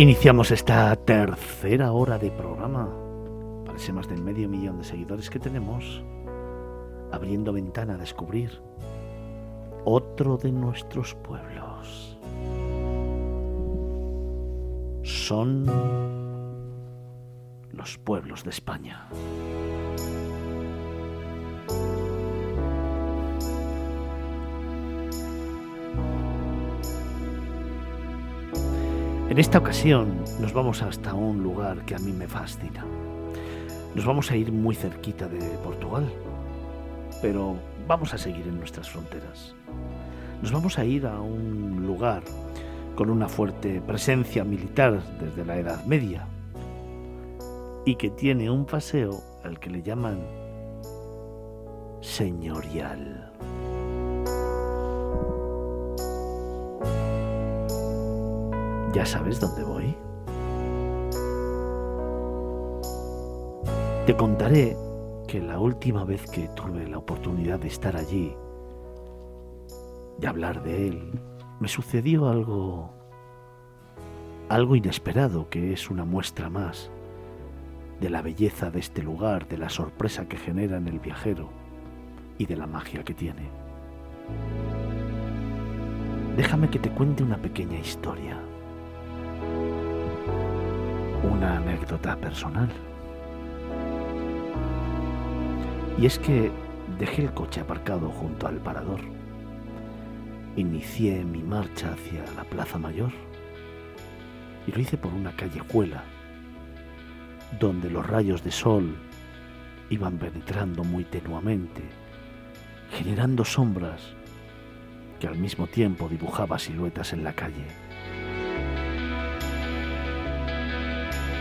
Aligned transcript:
Iniciamos 0.00 0.50
esta 0.50 0.96
tercera 0.96 1.92
hora 1.92 2.16
de 2.16 2.30
programa. 2.30 2.88
Parece 3.66 3.92
más 3.92 4.08
del 4.08 4.22
medio 4.22 4.48
millón 4.48 4.78
de 4.78 4.84
seguidores 4.84 5.28
que 5.28 5.38
tenemos. 5.38 6.02
Abriendo 7.12 7.52
ventana 7.52 7.96
a 7.96 7.98
descubrir 7.98 8.62
otro 9.84 10.38
de 10.38 10.52
nuestros 10.52 11.14
pueblos. 11.16 12.18
Son 15.02 15.66
los 17.70 17.98
pueblos 17.98 18.42
de 18.42 18.50
España. 18.50 19.06
En 29.30 29.38
esta 29.38 29.58
ocasión 29.58 30.24
nos 30.40 30.52
vamos 30.52 30.82
hasta 30.82 31.14
un 31.14 31.40
lugar 31.40 31.84
que 31.84 31.94
a 31.94 32.00
mí 32.00 32.10
me 32.10 32.26
fascina. 32.26 32.84
Nos 33.94 34.04
vamos 34.04 34.28
a 34.32 34.36
ir 34.36 34.50
muy 34.50 34.74
cerquita 34.74 35.28
de 35.28 35.38
Portugal, 35.58 36.12
pero 37.22 37.54
vamos 37.86 38.12
a 38.12 38.18
seguir 38.18 38.48
en 38.48 38.58
nuestras 38.58 38.90
fronteras. 38.90 39.54
Nos 40.42 40.50
vamos 40.50 40.80
a 40.80 40.84
ir 40.84 41.06
a 41.06 41.20
un 41.20 41.86
lugar 41.86 42.24
con 42.96 43.08
una 43.08 43.28
fuerte 43.28 43.80
presencia 43.80 44.42
militar 44.42 45.00
desde 45.20 45.44
la 45.44 45.58
Edad 45.58 45.84
Media 45.84 46.26
y 47.86 47.94
que 47.94 48.10
tiene 48.10 48.50
un 48.50 48.66
paseo 48.66 49.22
al 49.44 49.60
que 49.60 49.70
le 49.70 49.82
llaman 49.82 50.18
señorial. 52.00 53.30
¿Ya 58.92 59.06
sabes 59.06 59.38
dónde 59.38 59.62
voy? 59.62 59.96
Te 64.04 64.16
contaré 64.16 64.76
que 65.28 65.40
la 65.40 65.60
última 65.60 66.04
vez 66.04 66.28
que 66.28 66.48
tuve 66.48 66.88
la 66.88 66.98
oportunidad 66.98 67.60
de 67.60 67.68
estar 67.68 67.96
allí, 67.96 68.34
de 70.18 70.26
hablar 70.26 70.64
de 70.64 70.88
él, 70.88 71.20
me 71.60 71.68
sucedió 71.68 72.28
algo 72.28 72.90
algo 74.48 74.74
inesperado 74.74 75.48
que 75.48 75.72
es 75.72 75.88
una 75.88 76.04
muestra 76.04 76.50
más 76.50 76.90
de 78.00 78.10
la 78.10 78.22
belleza 78.22 78.72
de 78.72 78.80
este 78.80 79.04
lugar, 79.04 79.46
de 79.46 79.58
la 79.58 79.68
sorpresa 79.68 80.26
que 80.26 80.36
genera 80.36 80.78
en 80.78 80.88
el 80.88 80.98
viajero 80.98 81.48
y 82.38 82.46
de 82.46 82.56
la 82.56 82.66
magia 82.66 83.04
que 83.04 83.14
tiene. 83.14 83.48
Déjame 86.36 86.68
que 86.70 86.80
te 86.80 86.90
cuente 86.90 87.22
una 87.22 87.36
pequeña 87.36 87.78
historia 87.78 88.49
una 91.30 91.56
anécdota 91.58 92.16
personal. 92.16 92.68
Y 95.98 96.06
es 96.06 96.18
que 96.18 96.50
dejé 96.98 97.22
el 97.22 97.34
coche 97.34 97.60
aparcado 97.60 98.08
junto 98.10 98.46
al 98.46 98.56
parador. 98.56 99.00
Inicié 100.56 101.24
mi 101.24 101.42
marcha 101.42 101.92
hacia 101.92 102.24
la 102.34 102.44
Plaza 102.44 102.78
Mayor 102.78 103.12
y 104.66 104.72
lo 104.72 104.80
hice 104.80 104.96
por 104.96 105.12
una 105.12 105.34
callejuela 105.36 106.02
donde 107.58 107.90
los 107.90 108.06
rayos 108.06 108.44
de 108.44 108.50
sol 108.50 108.96
iban 109.88 110.18
penetrando 110.18 110.84
muy 110.84 111.04
tenuamente, 111.04 111.82
generando 112.92 113.44
sombras 113.44 114.14
que 115.18 115.26
al 115.26 115.36
mismo 115.36 115.66
tiempo 115.66 116.08
dibujaba 116.08 116.58
siluetas 116.58 117.12
en 117.12 117.24
la 117.24 117.32
calle. 117.32 117.66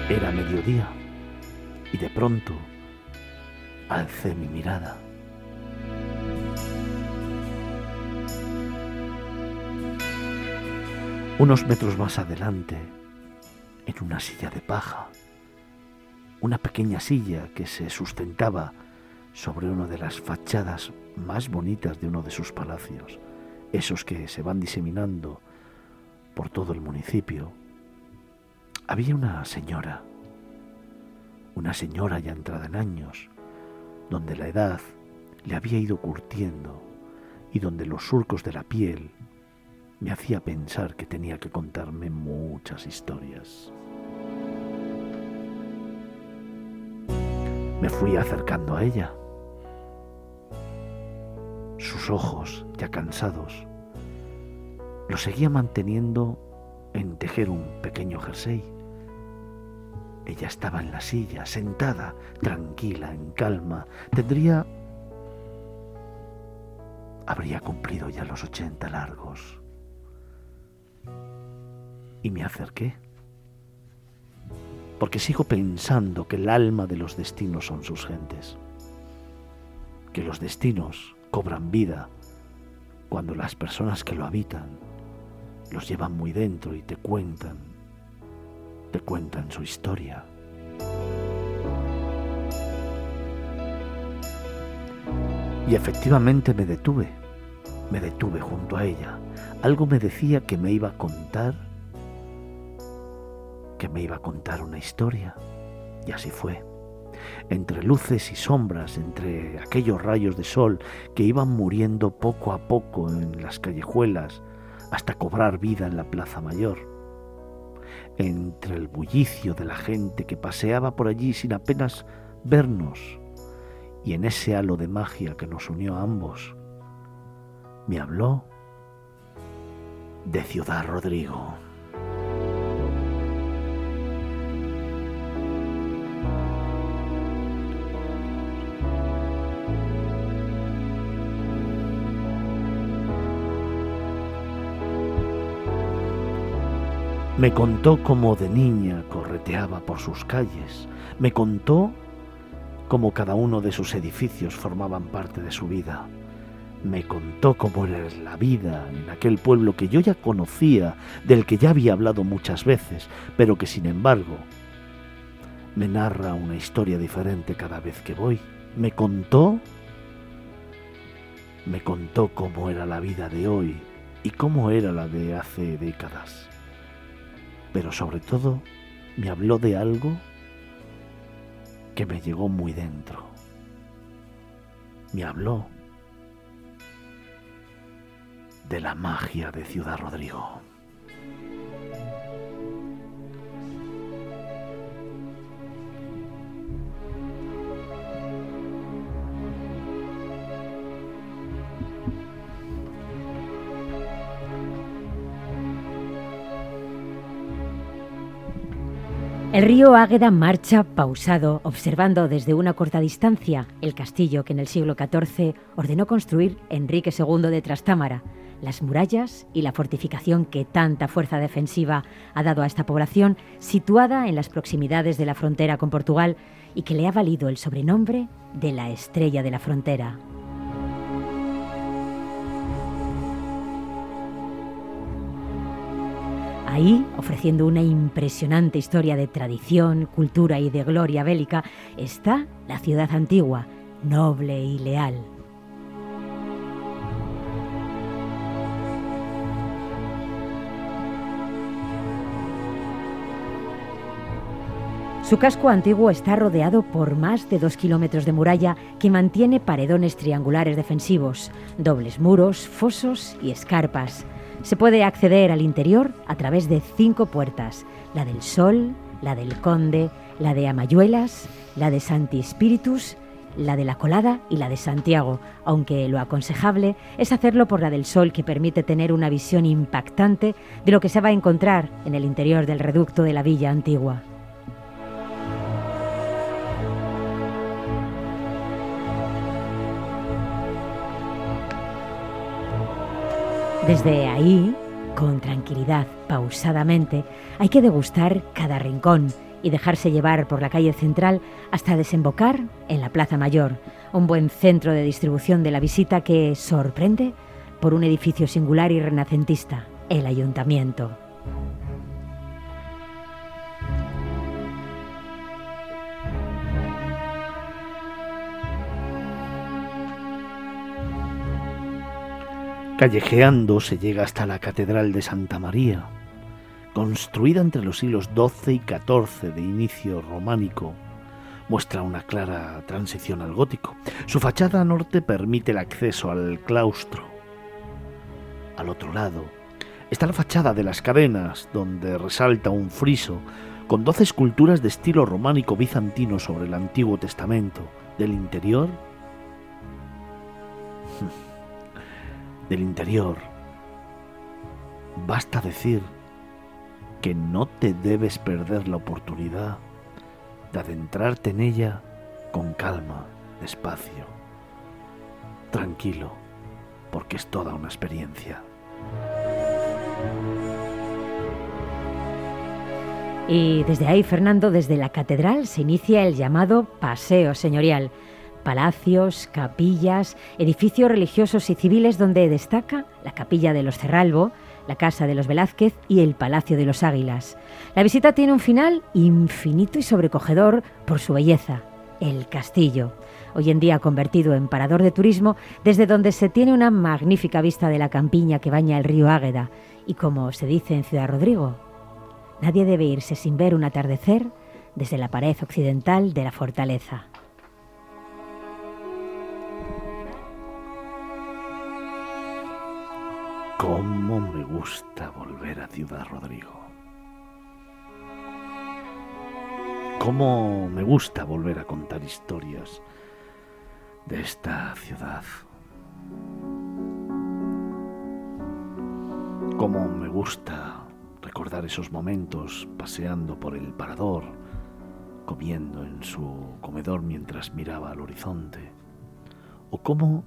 Era 0.09 0.31
mediodía 0.31 0.88
y 1.94 1.97
de 2.00 2.09
pronto 2.09 2.56
alcé 3.90 4.34
mi 4.34 4.47
mirada. 4.47 4.97
Unos 11.38 11.64
metros 11.68 11.96
más 11.96 12.18
adelante, 12.18 12.75
en 13.86 13.96
una 14.03 14.20
silla 14.20 14.50
de 14.50 14.62
paja, 14.62 15.09
una 16.41 16.58
pequeña 16.58 17.00
silla 17.00 17.47
que 17.53 17.68
se 17.68 17.91
sustentaba 17.91 18.74
sobre 19.34 19.70
una 19.70 19.86
de 19.86 20.00
las 20.00 20.20
fachadas 20.20 20.91
más 21.18 21.50
bonitas 21.50 22.02
de 22.02 22.08
uno 22.08 22.24
de 22.24 22.31
sus 22.31 22.52
palacios, 22.52 23.20
esos 23.72 24.03
que 24.03 24.28
se 24.28 24.41
van 24.41 24.59
diseminando 24.59 25.40
por 26.34 26.50
todo 26.50 26.74
el 26.74 26.81
municipio, 26.81 27.53
había 28.89 29.13
una 29.13 29.45
señora, 29.45 30.01
una 31.53 31.75
señora 31.75 32.17
ya 32.17 32.31
entrada 32.31 32.66
en 32.66 32.75
años, 32.75 33.29
donde 34.09 34.35
la 34.35 34.47
edad 34.47 34.81
le 35.45 35.55
había 35.55 35.77
ido 35.77 35.97
curtiendo 35.97 36.81
y 37.53 37.59
donde 37.59 37.85
los 37.85 38.07
surcos 38.07 38.44
de 38.44 38.51
la 38.51 38.63
piel 38.63 39.11
me 39.99 40.09
hacía 40.09 40.44
pensar 40.44 40.95
que 40.95 41.05
tenía 41.05 41.38
que 41.38 41.51
contarme 41.51 42.09
muchas 42.09 42.88
historias. 42.88 43.72
Me 47.81 47.89
fui 47.89 48.17
acercando 48.17 48.75
a 48.75 48.83
ella. 48.83 49.13
Sus 51.78 52.09
ojos, 52.09 52.66
ya 52.75 52.89
cansados, 52.89 53.67
lo 55.07 55.16
seguía 55.16 55.51
manteniendo 55.51 56.39
en 56.95 57.17
tejer 57.17 57.51
un 57.51 57.81
pequeño 57.83 58.19
jersey 58.19 58.78
ella 60.29 60.47
estaba 60.47 60.81
en 60.81 60.91
la 60.91 61.01
silla, 61.01 61.45
sentada, 61.45 62.16
tranquila, 62.41 63.13
en 63.13 63.31
calma. 63.31 63.85
Tendría... 64.12 64.66
Habría 67.25 67.59
cumplido 67.59 68.09
ya 68.09 68.23
los 68.25 68.44
ochenta 68.44 68.90
largos. 68.90 69.59
Y 72.23 72.31
me 72.31 72.44
acerqué. 72.44 72.95
Porque 75.00 75.19
sigo 75.19 75.44
pensando 75.44 76.28
que 76.28 76.35
el 76.35 76.50
alma 76.50 76.88
de 76.88 76.97
los 76.97 77.16
destinos 77.16 77.67
son 77.67 77.84
sus 77.84 78.06
gentes. 78.06 78.57
Que 80.11 80.23
los 80.23 80.40
destinos 80.40 81.16
cobran 81.31 81.72
vida 81.72 82.09
cuando 83.09 83.35
las 83.35 83.56
personas 83.56 84.03
que 84.03 84.16
lo 84.16 84.25
habitan 84.25 84.67
los 85.72 85.88
llevan 85.88 86.13
muy 86.13 86.31
dentro 86.31 86.73
y 86.73 86.81
te 86.81 86.96
cuentan 86.96 87.69
te 88.89 89.00
cuentan 89.00 89.51
su 89.51 89.63
historia. 89.63 90.25
Y 95.67 95.75
efectivamente 95.75 96.53
me 96.53 96.66
detuve, 96.66 97.09
me 97.91 97.99
detuve 97.99 98.41
junto 98.41 98.75
a 98.75 98.85
ella. 98.85 99.19
Algo 99.61 99.85
me 99.85 99.99
decía 99.99 100.41
que 100.41 100.58
me 100.58 100.72
iba 100.72 100.90
a 100.90 100.97
contar, 100.97 101.53
que 103.78 103.87
me 103.87 104.02
iba 104.02 104.16
a 104.16 104.19
contar 104.19 104.61
una 104.64 104.79
historia. 104.79 105.35
Y 106.08 106.11
así 106.11 106.31
fue. 106.31 106.64
Entre 107.49 107.84
luces 107.84 108.31
y 108.31 108.35
sombras, 108.35 108.97
entre 108.97 109.59
aquellos 109.59 110.02
rayos 110.02 110.35
de 110.37 110.43
sol 110.43 110.79
que 111.16 111.23
iban 111.23 111.49
muriendo 111.49 112.11
poco 112.17 112.53
a 112.53 112.67
poco 112.67 113.09
en 113.09 113.41
las 113.41 113.59
callejuelas 113.59 114.41
hasta 114.91 115.14
cobrar 115.14 115.59
vida 115.59 115.85
en 115.85 115.97
la 115.97 116.05
Plaza 116.05 116.41
Mayor 116.41 116.98
entre 118.19 118.75
el 118.75 118.87
bullicio 118.87 119.53
de 119.53 119.66
la 119.66 119.75
gente 119.75 120.25
que 120.25 120.37
paseaba 120.37 120.95
por 120.95 121.07
allí 121.07 121.33
sin 121.33 121.53
apenas 121.53 122.05
vernos, 122.43 122.99
y 124.03 124.13
en 124.13 124.25
ese 124.25 124.55
halo 124.55 124.77
de 124.77 124.87
magia 124.87 125.35
que 125.35 125.47
nos 125.47 125.69
unió 125.69 125.95
a 125.95 126.01
ambos, 126.01 126.55
me 127.87 127.99
habló 127.99 128.43
de 130.25 130.43
Ciudad 130.43 130.85
Rodrigo. 130.85 131.55
Me 147.40 147.53
contó 147.53 148.03
cómo 148.03 148.36
de 148.36 148.50
niña 148.50 149.02
correteaba 149.08 149.80
por 149.80 150.00
sus 150.00 150.26
calles. 150.26 150.90
Me 151.20 151.32
contó 151.32 151.94
cómo 152.90 153.14
cada 153.14 153.34
uno 153.34 153.62
de 153.62 153.72
sus 153.72 153.96
edificios 153.96 154.56
formaban 154.56 155.03
parte 155.06 155.41
de 155.41 155.50
su 155.50 155.66
vida. 155.66 156.06
Me 156.84 157.03
contó 157.03 157.53
cómo 157.53 157.86
era 157.86 158.09
la 158.26 158.36
vida 158.36 158.90
en 158.91 159.09
aquel 159.09 159.38
pueblo 159.38 159.74
que 159.74 159.88
yo 159.88 160.02
ya 160.02 160.16
conocía, 160.16 160.96
del 161.24 161.46
que 161.46 161.58
ya 161.58 161.70
había 161.70 161.94
hablado 161.94 162.26
muchas 162.26 162.66
veces, 162.66 163.08
pero 163.38 163.58
que 163.58 163.68
sin 163.68 163.86
embargo 163.86 164.36
me 165.78 165.88
narra 165.88 166.34
una 166.34 166.58
historia 166.58 166.97
diferente 166.97 167.56
cada 167.56 167.80
vez 167.80 168.02
que 168.02 168.16
voy. 168.16 168.38
Me 168.76 168.91
contó, 168.91 169.62
me 171.66 171.80
contó 171.80 172.32
cómo 172.34 172.70
era 172.70 172.86
la 172.86 173.00
vida 173.00 173.30
de 173.30 173.47
hoy 173.47 173.78
y 174.24 174.32
cómo 174.32 174.72
era 174.72 174.91
la 174.91 175.08
de 175.08 175.36
hace 175.36 175.78
décadas 175.78 176.50
pero 177.73 177.91
sobre 177.91 178.19
todo 178.19 178.61
me 179.17 179.29
habló 179.29 179.57
de 179.57 179.77
algo 179.77 180.17
que 181.95 182.05
me 182.05 182.21
llegó 182.21 182.47
muy 182.47 182.73
dentro. 182.73 183.27
Me 185.13 185.23
habló 185.23 185.67
de 188.69 188.79
la 188.79 188.95
magia 188.95 189.51
de 189.51 189.66
Ciudad 189.66 189.97
Rodrigo. 189.97 190.61
El 209.51 209.63
río 209.63 209.96
Águeda 209.96 210.29
marcha 210.29 210.84
pausado, 210.84 211.59
observando 211.63 212.28
desde 212.28 212.53
una 212.53 212.73
corta 212.73 212.99
distancia 212.99 213.66
el 213.81 213.96
castillo 213.96 214.46
que 214.46 214.53
en 214.53 214.59
el 214.59 214.67
siglo 214.67 214.93
XIV 214.93 215.55
ordenó 215.75 216.05
construir 216.05 216.59
Enrique 216.69 217.11
II 217.17 217.49
de 217.49 217.63
Trastámara, 217.63 218.22
las 218.61 218.84
murallas 218.84 219.47
y 219.51 219.63
la 219.63 219.72
fortificación 219.72 220.46
que 220.46 220.66
tanta 220.66 221.07
fuerza 221.07 221.40
defensiva 221.40 222.03
ha 222.35 222.43
dado 222.43 222.61
a 222.61 222.67
esta 222.67 222.85
población, 222.85 223.37
situada 223.57 224.28
en 224.28 224.35
las 224.35 224.49
proximidades 224.49 225.17
de 225.17 225.25
la 225.25 225.34
frontera 225.34 225.78
con 225.78 225.90
Portugal 225.90 226.37
y 226.75 226.84
que 226.84 226.93
le 226.93 227.07
ha 227.07 227.11
valido 227.11 227.49
el 227.49 227.57
sobrenombre 227.57 228.28
de 228.53 228.72
la 228.72 228.91
Estrella 228.91 229.41
de 229.41 229.49
la 229.49 229.59
Frontera. 229.59 230.19
Ahí, 236.71 237.03
ofreciendo 237.17 237.66
una 237.66 237.81
impresionante 237.81 238.77
historia 238.77 239.16
de 239.16 239.25
tradición, 239.25 240.05
cultura 240.05 240.59
y 240.59 240.69
de 240.69 240.83
gloria 240.83 241.23
bélica, 241.23 241.63
está 241.97 242.45
la 242.67 242.77
ciudad 242.77 243.09
antigua, 243.11 243.66
noble 244.03 244.63
y 244.63 244.77
leal. 244.77 245.16
Su 255.23 255.39
casco 255.39 255.69
antiguo 255.69 256.12
está 256.12 256.36
rodeado 256.36 256.83
por 256.83 257.15
más 257.15 257.50
de 257.50 257.57
dos 257.57 257.77
kilómetros 257.77 258.25
de 258.25 258.31
muralla 258.31 258.77
que 259.00 259.10
mantiene 259.10 259.60
paredones 259.60 260.15
triangulares 260.17 260.75
defensivos, 260.75 261.50
dobles 261.79 262.19
muros, 262.19 262.67
fosos 262.67 263.36
y 263.41 263.50
escarpas. 263.50 264.24
Se 264.63 264.75
puede 264.75 265.03
acceder 265.03 265.51
al 265.51 265.62
interior 265.62 266.12
a 266.27 266.36
través 266.36 266.67
de 266.67 266.82
cinco 266.82 267.25
puertas, 267.27 267.86
la 268.13 268.25
del 268.25 268.41
Sol, 268.41 268.94
la 269.22 269.36
del 269.36 269.60
Conde, 269.62 270.10
la 270.39 270.53
de 270.53 270.67
Amayuelas, 270.67 271.48
la 271.75 271.89
de 271.89 272.00
Santi 272.00 272.44
Spiritus, 272.44 273.17
la 273.58 273.75
de 273.75 273.86
la 273.86 273.96
Colada 273.96 274.39
y 274.50 274.58
la 274.58 274.70
de 274.70 274.77
Santiago, 274.77 275.39
aunque 275.65 276.08
lo 276.08 276.20
aconsejable 276.20 276.96
es 277.17 277.32
hacerlo 277.32 277.67
por 277.67 277.82
la 277.82 277.89
del 277.89 278.06
Sol 278.06 278.32
que 278.32 278.44
permite 278.44 278.84
tener 278.84 279.12
una 279.12 279.29
visión 279.29 279.65
impactante 279.65 280.56
de 280.86 280.91
lo 280.91 281.00
que 281.00 281.10
se 281.10 281.22
va 281.22 281.29
a 281.29 281.34
encontrar 281.34 281.89
en 282.05 282.15
el 282.15 282.25
interior 282.25 282.65
del 282.65 282.79
reducto 282.79 283.24
de 283.24 283.34
la 283.34 283.44
villa 283.44 283.72
antigua. 283.72 284.24
Desde 293.89 294.27
ahí, 294.27 294.75
con 295.15 295.39
tranquilidad, 295.39 296.06
pausadamente, 296.27 297.24
hay 297.58 297.70
que 297.70 297.82
degustar 297.82 298.44
cada 298.53 298.77
rincón 298.77 299.34
y 299.63 299.72
dejarse 299.72 300.12
llevar 300.12 300.48
por 300.48 300.62
la 300.62 300.70
calle 300.70 300.94
central 300.94 301.41
hasta 301.72 301.98
desembocar 301.98 302.60
en 302.88 303.01
la 303.01 303.10
Plaza 303.10 303.36
Mayor, 303.36 303.77
un 304.13 304.27
buen 304.27 304.51
centro 304.51 304.94
de 304.94 305.01
distribución 305.01 305.63
de 305.63 305.72
la 305.72 305.80
visita 305.80 306.22
que 306.22 306.53
sorprende 306.53 307.34
por 307.80 307.96
un 307.96 308.03
edificio 308.03 308.48
singular 308.48 308.91
y 308.91 309.00
renacentista, 309.00 309.88
el 310.08 310.27
ayuntamiento. 310.27 311.28
Callejeando 323.00 323.79
se 323.79 323.98
llega 323.98 324.24
hasta 324.24 324.46
la 324.46 324.60
Catedral 324.60 325.13
de 325.13 325.22
Santa 325.22 325.57
María, 325.57 326.10
construida 326.93 327.62
entre 327.62 327.81
los 327.81 328.00
siglos 328.00 328.29
XII 328.36 328.74
y 328.74 328.79
XIV 328.79 329.53
de 329.53 329.62
inicio 329.62 330.22
románico. 330.22 330.93
Muestra 331.69 332.01
una 332.01 332.24
clara 332.24 332.84
transición 332.88 333.41
al 333.41 333.53
gótico. 333.53 333.96
Su 334.25 334.41
fachada 334.41 334.84
norte 334.84 335.22
permite 335.22 335.72
el 335.72 335.77
acceso 335.77 336.29
al 336.29 336.60
claustro. 336.60 337.24
Al 338.75 338.89
otro 338.89 339.13
lado 339.13 339.45
está 340.12 340.27
la 340.27 340.34
fachada 340.34 340.74
de 340.74 340.84
las 340.84 341.01
cadenas, 341.01 341.69
donde 341.72 342.17
resalta 342.17 342.69
un 342.69 342.89
friso 342.89 343.39
con 343.88 344.03
doce 344.03 344.24
esculturas 344.24 344.81
de 344.81 344.89
estilo 344.89 345.25
románico 345.25 345.77
bizantino 345.77 346.38
sobre 346.38 346.65
el 346.65 346.74
Antiguo 346.74 347.17
Testamento. 347.17 347.79
Del 348.17 348.34
interior 348.34 348.89
del 352.69 352.81
interior. 352.81 353.38
Basta 355.27 355.59
decir 355.59 356.01
que 357.21 357.35
no 357.35 357.65
te 357.65 357.93
debes 357.93 358.38
perder 358.38 358.88
la 358.88 358.97
oportunidad 358.97 359.77
de 360.71 360.79
adentrarte 360.79 361.49
en 361.49 361.59
ella 361.59 362.01
con 362.51 362.73
calma, 362.73 363.25
despacio, 363.59 364.25
tranquilo, 365.71 366.31
porque 367.11 367.35
es 367.35 367.47
toda 367.47 367.73
una 367.73 367.88
experiencia. 367.88 368.61
Y 373.47 373.83
desde 373.85 374.05
ahí, 374.05 374.21
Fernando, 374.21 374.69
desde 374.69 374.95
la 374.95 375.09
catedral 375.09 375.65
se 375.65 375.81
inicia 375.81 376.27
el 376.27 376.35
llamado 376.35 376.83
Paseo 376.83 377.55
Señorial 377.55 378.11
palacios, 378.69 379.49
capillas, 379.51 380.38
edificios 380.59 381.09
religiosos 381.09 381.71
y 381.71 381.73
civiles 381.73 382.19
donde 382.19 382.47
destaca 382.49 383.07
la 383.25 383.31
capilla 383.31 383.73
de 383.73 383.81
los 383.81 383.97
Cerralbo, 383.97 384.51
la 384.88 384.95
casa 384.95 385.25
de 385.25 385.33
los 385.33 385.47
Velázquez 385.47 385.95
y 386.07 386.19
el 386.19 386.35
Palacio 386.35 386.77
de 386.77 386.85
los 386.85 387.01
Águilas. 387.01 387.57
La 387.95 388.03
visita 388.03 388.33
tiene 388.33 388.53
un 388.53 388.59
final 388.59 389.01
infinito 389.15 389.97
y 389.97 390.03
sobrecogedor 390.03 390.83
por 391.07 391.19
su 391.19 391.33
belleza, 391.33 391.81
el 392.19 392.47
castillo, 392.47 393.13
hoy 393.55 393.71
en 393.71 393.79
día 393.79 393.97
convertido 393.97 394.53
en 394.53 394.67
parador 394.67 395.01
de 395.01 395.09
turismo, 395.09 395.55
desde 395.83 396.05
donde 396.05 396.31
se 396.31 396.47
tiene 396.47 396.71
una 396.71 396.91
magnífica 396.91 397.61
vista 397.61 397.89
de 397.89 397.97
la 397.97 398.09
campiña 398.09 398.59
que 398.59 398.69
baña 398.69 398.99
el 398.99 399.03
río 399.03 399.31
Águeda. 399.31 399.71
Y 400.05 400.13
como 400.13 400.51
se 400.51 400.67
dice 400.67 400.93
en 400.93 401.03
Ciudad 401.03 401.27
Rodrigo, 401.27 401.73
nadie 402.61 402.85
debe 402.85 403.05
irse 403.05 403.33
sin 403.33 403.57
ver 403.57 403.73
un 403.73 403.83
atardecer 403.83 404.45
desde 404.93 405.17
la 405.17 405.29
pared 405.29 405.57
occidental 405.59 406.35
de 406.35 406.43
la 406.43 406.51
fortaleza. 406.51 407.25
¿Cómo 413.79 414.41
me 414.41 414.62
gusta 414.65 415.29
volver 415.29 415.79
a 415.79 415.88
Ciudad 415.88 416.27
Rodrigo? 416.29 416.81
¿Cómo 420.19 420.89
me 420.89 421.01
gusta 421.01 421.45
volver 421.45 421.79
a 421.79 421.86
contar 421.86 422.21
historias 422.21 423.01
de 424.25 424.41
esta 424.41 424.93
ciudad? 424.95 425.45
¿Cómo 429.77 430.09
me 430.09 430.27
gusta 430.27 431.07
recordar 431.41 431.86
esos 431.86 432.12
momentos 432.12 432.86
paseando 432.98 433.57
por 433.57 433.77
el 433.77 433.93
parador, 433.93 434.43
comiendo 435.45 436.03
en 436.03 436.21
su 436.21 436.75
comedor 436.81 437.21
mientras 437.21 437.74
miraba 437.74 438.12
al 438.12 438.19
horizonte? 438.19 438.91
¿O 439.89 440.03
cómo 440.03 440.43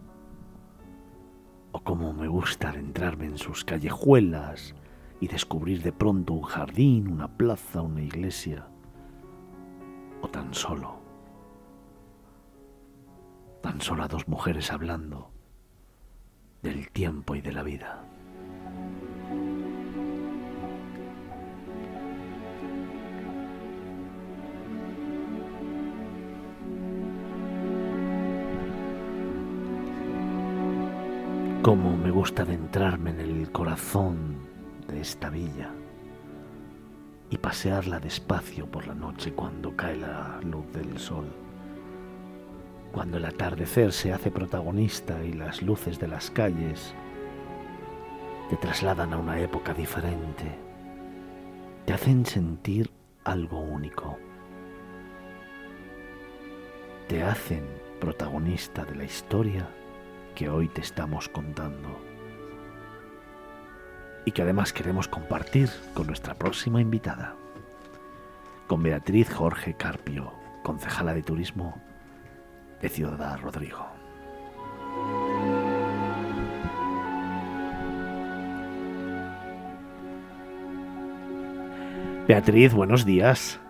o 1.73 1.81
cómo 1.81 2.13
me 2.13 2.29
gusta 2.29 2.69
adentrarme 2.69 3.27
en 3.27 3.39
sus 3.39 3.65
callejuelas 3.65 4.75
y 5.21 5.29
descubrir 5.29 5.83
de 5.83 5.93
pronto 5.93 6.35
un 6.35 6.43
jardín, 6.43 7.09
una 7.09 7.29
plaza, 7.37 7.81
una 7.81 8.03
iglesia, 8.03 8.67
o 10.21 10.29
tan 10.29 10.53
solo, 10.53 11.01
tan 13.63 13.81
solo 13.81 14.05
a 14.05 14.09
dos 14.09 14.29
mujeres 14.29 14.71
hablando 14.71 15.31
del 16.63 16.91
tiempo 16.91 17.35
y 17.35 17.41
de 17.41 17.53
la 17.53 17.63
vida. 17.63 18.12
Cómo 31.63 31.97
me 31.97 32.11
gusta 32.11 32.43
adentrarme 32.43 33.11
en 33.11 33.21
el 33.21 33.53
corazón 33.53 34.35
de 34.89 35.01
esta 35.01 35.31
villa, 35.31 35.71
y 37.31 37.39
pasearla 37.39 38.01
despacio 38.01 38.67
por 38.67 38.89
la 38.89 38.97
noche 38.97 39.33
cuando 39.33 39.77
cae 39.77 39.95
la 39.95 40.41
luz 40.43 40.67
del 40.73 40.99
sol. 40.99 41.33
Cuando 42.91 43.19
el 43.19 43.27
atardecer 43.27 43.93
se 43.93 44.13
hace 44.13 44.33
protagonista 44.33 45.23
y 45.23 45.35
las 45.35 45.63
luces 45.63 46.01
de 46.01 46.09
las 46.09 46.33
calles 46.33 46.95
te 48.51 48.57
trasladan 48.57 49.13
a 49.13 49.19
una 49.19 49.39
época 49.39 49.73
diferente, 49.73 50.59
te 51.87 51.93
hacen 51.93 52.27
sentir 52.27 52.91
algo 53.23 53.61
único, 53.61 54.19
te 57.07 57.23
hacen 57.23 57.65
protagonista 58.01 58.85
de 58.85 58.97
la 58.97 59.05
historia 59.05 59.69
que 60.35 60.49
hoy 60.49 60.69
te 60.69 60.81
estamos 60.81 61.29
contando 61.29 62.01
y 64.25 64.33
que 64.33 64.43
además 64.43 64.73
queremos 64.73 65.09
compartir 65.09 65.69
con 65.95 66.07
nuestra 66.07 66.35
próxima 66.35 66.81
invitada, 66.81 67.35
con 68.67 68.83
Beatriz 68.83 69.33
Jorge 69.33 69.75
Carpio, 69.75 70.33
concejala 70.63 71.15
de 71.15 71.23
turismo 71.23 71.83
de 72.81 72.89
Ciudad 72.89 73.39
Rodrigo. 73.41 73.87
Beatriz, 82.29 82.73
buenos 82.73 83.05
días. 83.05 83.61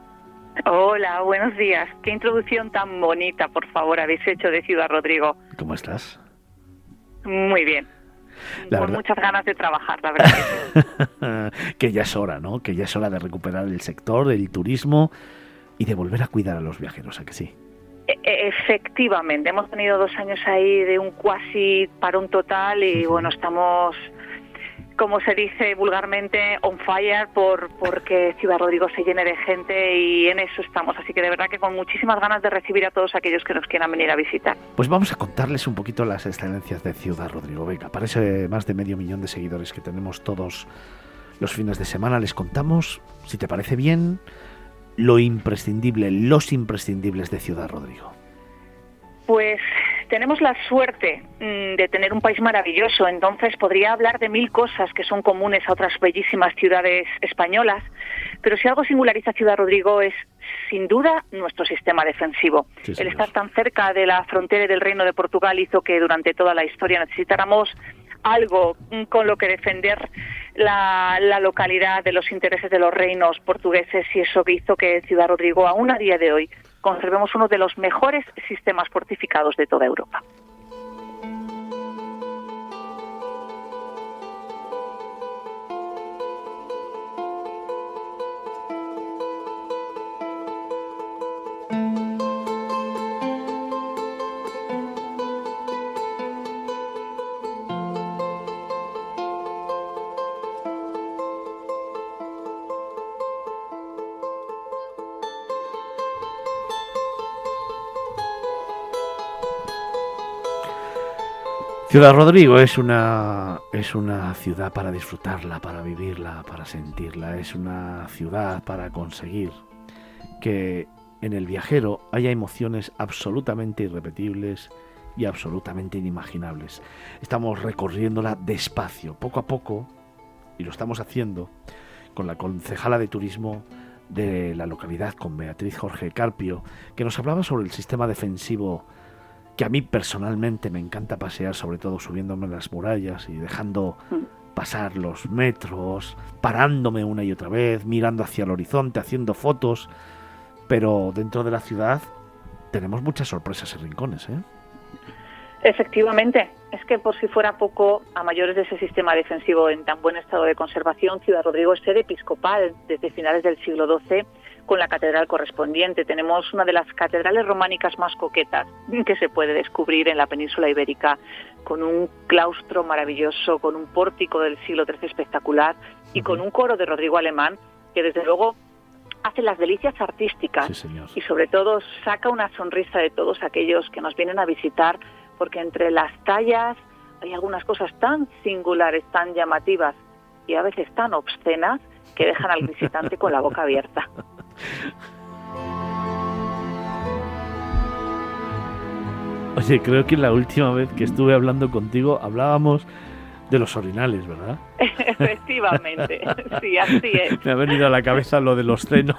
Hola, 0.67 1.23
buenos 1.23 1.57
días. 1.57 1.89
Qué 2.03 2.11
introducción 2.11 2.71
tan 2.71 3.01
bonita, 3.01 3.49
por 3.49 3.67
favor, 3.69 3.99
habéis 3.99 4.21
hecho 4.27 4.49
de 4.49 4.63
Ciudad 4.63 4.89
Rodrigo. 4.89 5.37
¿Cómo 5.57 5.75
estás? 5.75 6.22
Muy 7.25 7.65
bien. 7.65 7.87
Con 8.71 8.93
muchas 8.93 9.17
ganas 9.17 9.45
de 9.45 9.55
trabajar, 9.55 10.01
la 10.03 10.13
verdad. 10.13 11.53
Que, 11.79 11.93
ya 11.93 12.03
es 12.03 12.17
hora, 12.17 12.41
¿no? 12.41 12.63
Que 12.63 12.75
ya 12.75 12.85
es 12.85 12.97
hora 12.97 13.11
de 13.11 13.19
recuperar 13.19 13.65
el 13.65 13.81
sector, 13.81 14.33
el 14.33 14.51
turismo 14.51 15.13
y 15.79 15.85
de 15.85 15.95
volver 15.95 16.23
a 16.23 16.27
cuidar 16.27 16.57
a 16.57 16.61
los 16.61 16.81
viajeros, 16.81 17.21
¿a 17.21 17.25
que 17.25 17.33
sí? 17.33 17.55
E, 18.07 18.19
e, 18.23 18.49
efectivamente, 18.49 19.51
hemos 19.51 19.71
tenido 19.71 19.99
dos 19.99 20.11
años 20.17 20.41
ahí 20.47 20.83
de 20.83 20.99
un 20.99 21.13
cuasi 21.13 21.89
parón 22.01 22.29
total 22.29 22.83
y 22.83 23.07
bueno, 23.07 23.29
estamos 23.29 23.97
como 25.03 25.19
se 25.19 25.35
dice 25.35 25.75
vulgarmente, 25.75 26.59
on 26.63 26.79
fire 26.79 27.27
por 27.35 27.71
porque 27.81 28.37
Ciudad 28.39 28.57
Rodrigo 28.57 28.87
se 28.95 29.03
llene 29.03 29.25
de 29.25 29.37
gente 29.39 29.99
y 29.99 30.29
en 30.29 30.39
eso 30.39 30.63
estamos. 30.63 30.97
Así 30.97 31.13
que 31.13 31.21
de 31.21 31.29
verdad 31.29 31.47
que 31.51 31.59
con 31.59 31.75
muchísimas 31.75 32.21
ganas 32.21 32.41
de 32.41 32.49
recibir 32.51 32.87
a 32.87 32.93
todos 32.93 33.13
aquellos 33.17 33.43
que 33.43 33.53
nos 33.53 33.67
quieran 33.67 33.91
venir 33.91 34.13
a 34.13 34.15
visitar. 34.15 34.57
Pues 34.77 34.89
vamos 34.89 35.11
a 35.11 35.17
contarles 35.17 35.67
un 35.67 35.75
poquito 35.75 36.05
las 36.05 36.25
excelencias 36.25 36.85
de 36.85 36.93
Ciudad 36.93 37.29
Rodrigo. 37.31 37.67
Venga, 37.67 37.89
para 37.89 38.05
ese 38.05 38.47
más 38.49 38.65
de 38.65 38.75
medio 38.75 38.97
millón 38.97 39.21
de 39.21 39.27
seguidores 39.27 39.73
que 39.73 39.81
tenemos 39.81 40.23
todos 40.23 40.69
los 41.41 41.53
fines 41.53 41.81
de 41.81 41.85
semana, 41.85 42.21
les 42.21 42.33
contamos, 42.33 43.01
si 43.27 43.39
te 43.39 43.49
parece 43.49 43.75
bien, 43.75 44.21
lo 44.95 45.19
imprescindible, 45.19 46.13
los 46.13 46.53
imprescindibles 46.53 47.29
de 47.33 47.41
Ciudad 47.41 47.69
Rodrigo. 47.69 48.13
Pues 49.27 49.61
tenemos 50.13 50.43
la 50.43 50.55
suerte 50.69 51.23
mm, 51.41 51.77
de 51.77 51.89
tener 51.91 52.13
un 52.13 52.21
país 52.21 52.39
maravilloso, 52.39 53.09
entonces 53.09 53.57
podría 53.57 53.95
hablar 53.95 54.19
de 54.19 54.29
mil 54.29 54.53
cosas 54.53 54.93
que 54.93 55.05
son 55.05 55.23
comunes 55.23 55.67
a 55.67 55.73
otras 55.73 55.99
bellísimas 56.01 56.55
ciudades 56.57 57.07
españolas, 57.23 57.83
pero 58.43 58.59
si 58.59 58.69
algo 58.69 58.85
singulariza 58.85 59.33
Ciudad 59.33 59.57
Rodrigo 59.57 60.03
es 60.03 60.13
sin 60.69 60.87
duda 60.87 61.25
nuestro 61.33 61.65
sistema 61.65 62.05
defensivo. 62.05 62.67
El 62.87 63.07
estar 63.07 63.31
tan 63.31 63.49
cerca 63.55 63.95
de 63.95 64.05
la 64.05 64.23
frontera 64.25 64.67
del 64.67 64.83
Reino 64.83 65.07
de 65.07 65.15
Portugal 65.15 65.59
hizo 65.59 65.81
que 65.81 65.99
durante 65.99 66.35
toda 66.35 66.53
la 66.53 66.67
historia 66.67 67.01
necesitáramos 67.01 67.75
algo 68.23 68.77
mm, 68.91 69.05
con 69.05 69.27
lo 69.27 69.39
que 69.39 69.49
defender 69.49 70.11
la, 70.57 71.21
la, 71.23 71.41
localidad 71.41 72.05
de 72.05 72.13
los 72.13 72.31
intereses 72.31 72.71
de 72.71 72.79
los 72.79 72.93
reinos 72.93 73.41
portugueses 73.41 74.05
y 74.15 74.21
eso 74.21 74.45
hizo 74.47 74.77
que 74.77 75.01
Ciudad 75.09 75.29
Rodrigo 75.29 75.67
aún 75.67 75.91
a 75.91 75.97
día 75.97 76.19
de 76.19 76.33
hoy 76.35 76.51
conservemos 76.83 77.35
uno 77.35 77.49
de 77.49 77.57
los 77.57 77.79
mejores 77.79 78.27
sistemas 78.47 78.89
fortificados 78.91 79.57
de 79.57 79.67
toda 79.67 79.87
Europa. 79.87 80.23
Ciudad 111.93 112.15
Rodrigo 112.15 112.59
es 112.59 112.79
una, 112.79 113.61
es 113.71 113.95
una 113.95 114.33
ciudad 114.33 114.73
para 114.73 114.91
disfrutarla, 114.91 115.61
para 115.61 115.83
vivirla, 115.83 116.43
para 116.49 116.65
sentirla. 116.65 117.37
Es 117.37 117.55
una 117.55 118.09
ciudad 118.09 118.65
para 118.65 118.89
conseguir 118.89 119.53
que 120.41 120.89
en 121.21 121.35
el 121.35 121.45
viajero 121.45 122.01
haya 122.11 122.31
emociones 122.31 122.93
absolutamente 122.97 123.83
irrepetibles 123.83 124.71
y 125.19 125.27
absolutamente 125.27 125.99
inimaginables. 125.99 126.81
Estamos 127.21 127.61
recorriéndola 127.61 128.39
despacio, 128.41 129.13
poco 129.13 129.41
a 129.41 129.47
poco, 129.47 129.87
y 130.57 130.65
lo 130.65 130.71
estamos 130.71 130.99
haciendo 130.99 131.51
con 132.15 132.27
la 132.27 132.37
concejala 132.37 132.99
de 132.99 133.09
turismo 133.09 133.65
de 134.09 134.55
la 134.55 134.65
localidad, 134.65 135.13
con 135.13 135.37
Beatriz 135.37 135.77
Jorge 135.77 136.11
Carpio, 136.11 136.65
que 136.97 137.05
nos 137.05 137.19
hablaba 137.19 137.43
sobre 137.43 137.65
el 137.65 137.71
sistema 137.71 138.07
defensivo 138.07 138.87
que 139.57 139.65
a 139.65 139.69
mí 139.69 139.83
personalmente 139.83 140.71
me 140.71 140.79
encanta 140.79 141.19
pasear, 141.19 141.55
sobre 141.55 141.79
todo 141.79 141.99
subiéndome 141.99 142.47
las 142.47 142.73
murallas 142.73 143.29
y 143.29 143.37
dejando 143.37 143.97
mm. 144.11 144.55
pasar 144.55 144.97
los 144.97 145.31
metros, 145.31 146.17
parándome 146.41 147.05
una 147.05 147.23
y 147.23 147.33
otra 147.33 147.49
vez, 147.49 147.85
mirando 147.85 148.23
hacia 148.23 148.45
el 148.45 148.51
horizonte, 148.51 149.01
haciendo 149.01 149.35
fotos, 149.35 149.89
pero 150.69 151.13
dentro 151.15 151.45
de 151.45 151.51
la 151.51 151.61
ciudad 151.61 152.01
tenemos 152.71 153.03
muchas 153.03 153.29
sorpresas 153.29 153.75
y 153.75 153.79
rincones, 153.79 154.29
¿eh? 154.29 154.39
Efectivamente, 155.65 156.51
es 156.73 156.85
que 156.87 156.99
por 156.99 157.15
si 157.21 157.29
fuera 157.29 157.57
poco, 157.57 158.03
a 158.17 158.25
mayores 158.25 158.57
de 158.57 158.63
ese 158.63 158.79
sistema 158.79 159.15
defensivo 159.15 159.69
en 159.69 159.85
tan 159.85 160.03
buen 160.03 160.17
estado 160.17 160.43
de 160.43 160.57
conservación, 160.57 161.21
Ciudad 161.21 161.45
Rodrigo 161.45 161.73
es 161.73 161.81
sede 161.83 162.01
episcopal 162.01 162.75
desde 162.89 163.11
finales 163.11 163.45
del 163.45 163.57
siglo 163.63 163.87
XII 164.01 164.27
con 164.67 164.79
la 164.79 164.89
catedral 164.89 165.27
correspondiente. 165.27 166.05
Tenemos 166.05 166.53
una 166.53 166.65
de 166.65 166.73
las 166.73 166.87
catedrales 166.95 167.47
románicas 167.47 167.99
más 167.99 168.15
coquetas 168.17 168.67
que 169.07 169.17
se 169.17 169.29
puede 169.29 169.55
descubrir 169.55 170.09
en 170.09 170.17
la 170.17 170.27
península 170.27 170.69
ibérica, 170.69 171.19
con 171.65 171.83
un 171.83 172.09
claustro 172.27 172.85
maravilloso, 172.85 173.59
con 173.59 173.77
un 173.77 173.87
pórtico 173.87 174.41
del 174.41 174.59
siglo 174.67 174.85
XIII 174.85 175.07
espectacular 175.07 175.77
y 176.13 176.23
con 176.23 176.41
un 176.41 176.51
coro 176.51 176.77
de 176.77 176.87
Rodrigo 176.87 177.19
Alemán 177.19 177.59
que 177.95 178.03
desde 178.03 178.25
luego 178.25 178.57
hace 179.23 179.43
las 179.43 179.59
delicias 179.59 179.95
artísticas 180.01 180.85
y 181.15 181.21
sobre 181.23 181.47
todo 181.47 181.81
saca 182.05 182.29
una 182.29 182.49
sonrisa 182.57 182.99
de 182.99 183.11
todos 183.11 183.43
aquellos 183.43 183.89
que 183.91 184.01
nos 184.01 184.17
vienen 184.17 184.39
a 184.39 184.45
visitar 184.45 184.99
porque 185.39 185.61
entre 185.61 185.91
las 185.91 186.13
tallas 186.25 186.77
hay 187.21 187.33
algunas 187.33 187.65
cosas 187.65 187.93
tan 188.01 188.29
singulares, 188.43 189.05
tan 189.13 189.35
llamativas 189.35 189.95
y 190.47 190.55
a 190.55 190.63
veces 190.63 190.93
tan 190.95 191.15
obscenas 191.15 191.81
que 192.17 192.27
dejan 192.27 192.51
al 192.51 192.67
visitante 192.67 193.17
con 193.17 193.33
la 193.33 193.41
boca 193.41 193.63
abierta. 193.63 194.09
Oye, 199.57 199.81
creo 199.81 200.07
que 200.07 200.17
la 200.17 200.33
última 200.33 200.73
vez 200.73 200.91
que 200.95 201.05
estuve 201.05 201.35
hablando 201.35 201.71
contigo 201.71 202.19
hablábamos 202.23 202.87
de 203.51 203.59
los 203.59 203.77
orinales, 203.77 204.27
¿verdad? 204.27 204.59
Efectivamente, 204.79 206.21
sí, 206.61 206.79
así 206.79 207.13
es. 207.13 207.45
Me 207.45 207.53
ha 207.53 207.55
venido 207.55 207.87
a 207.87 207.91
la 207.91 208.03
cabeza 208.03 208.41
lo 208.41 208.57
de 208.57 208.65
los 208.65 208.83
cenos. 208.83 209.17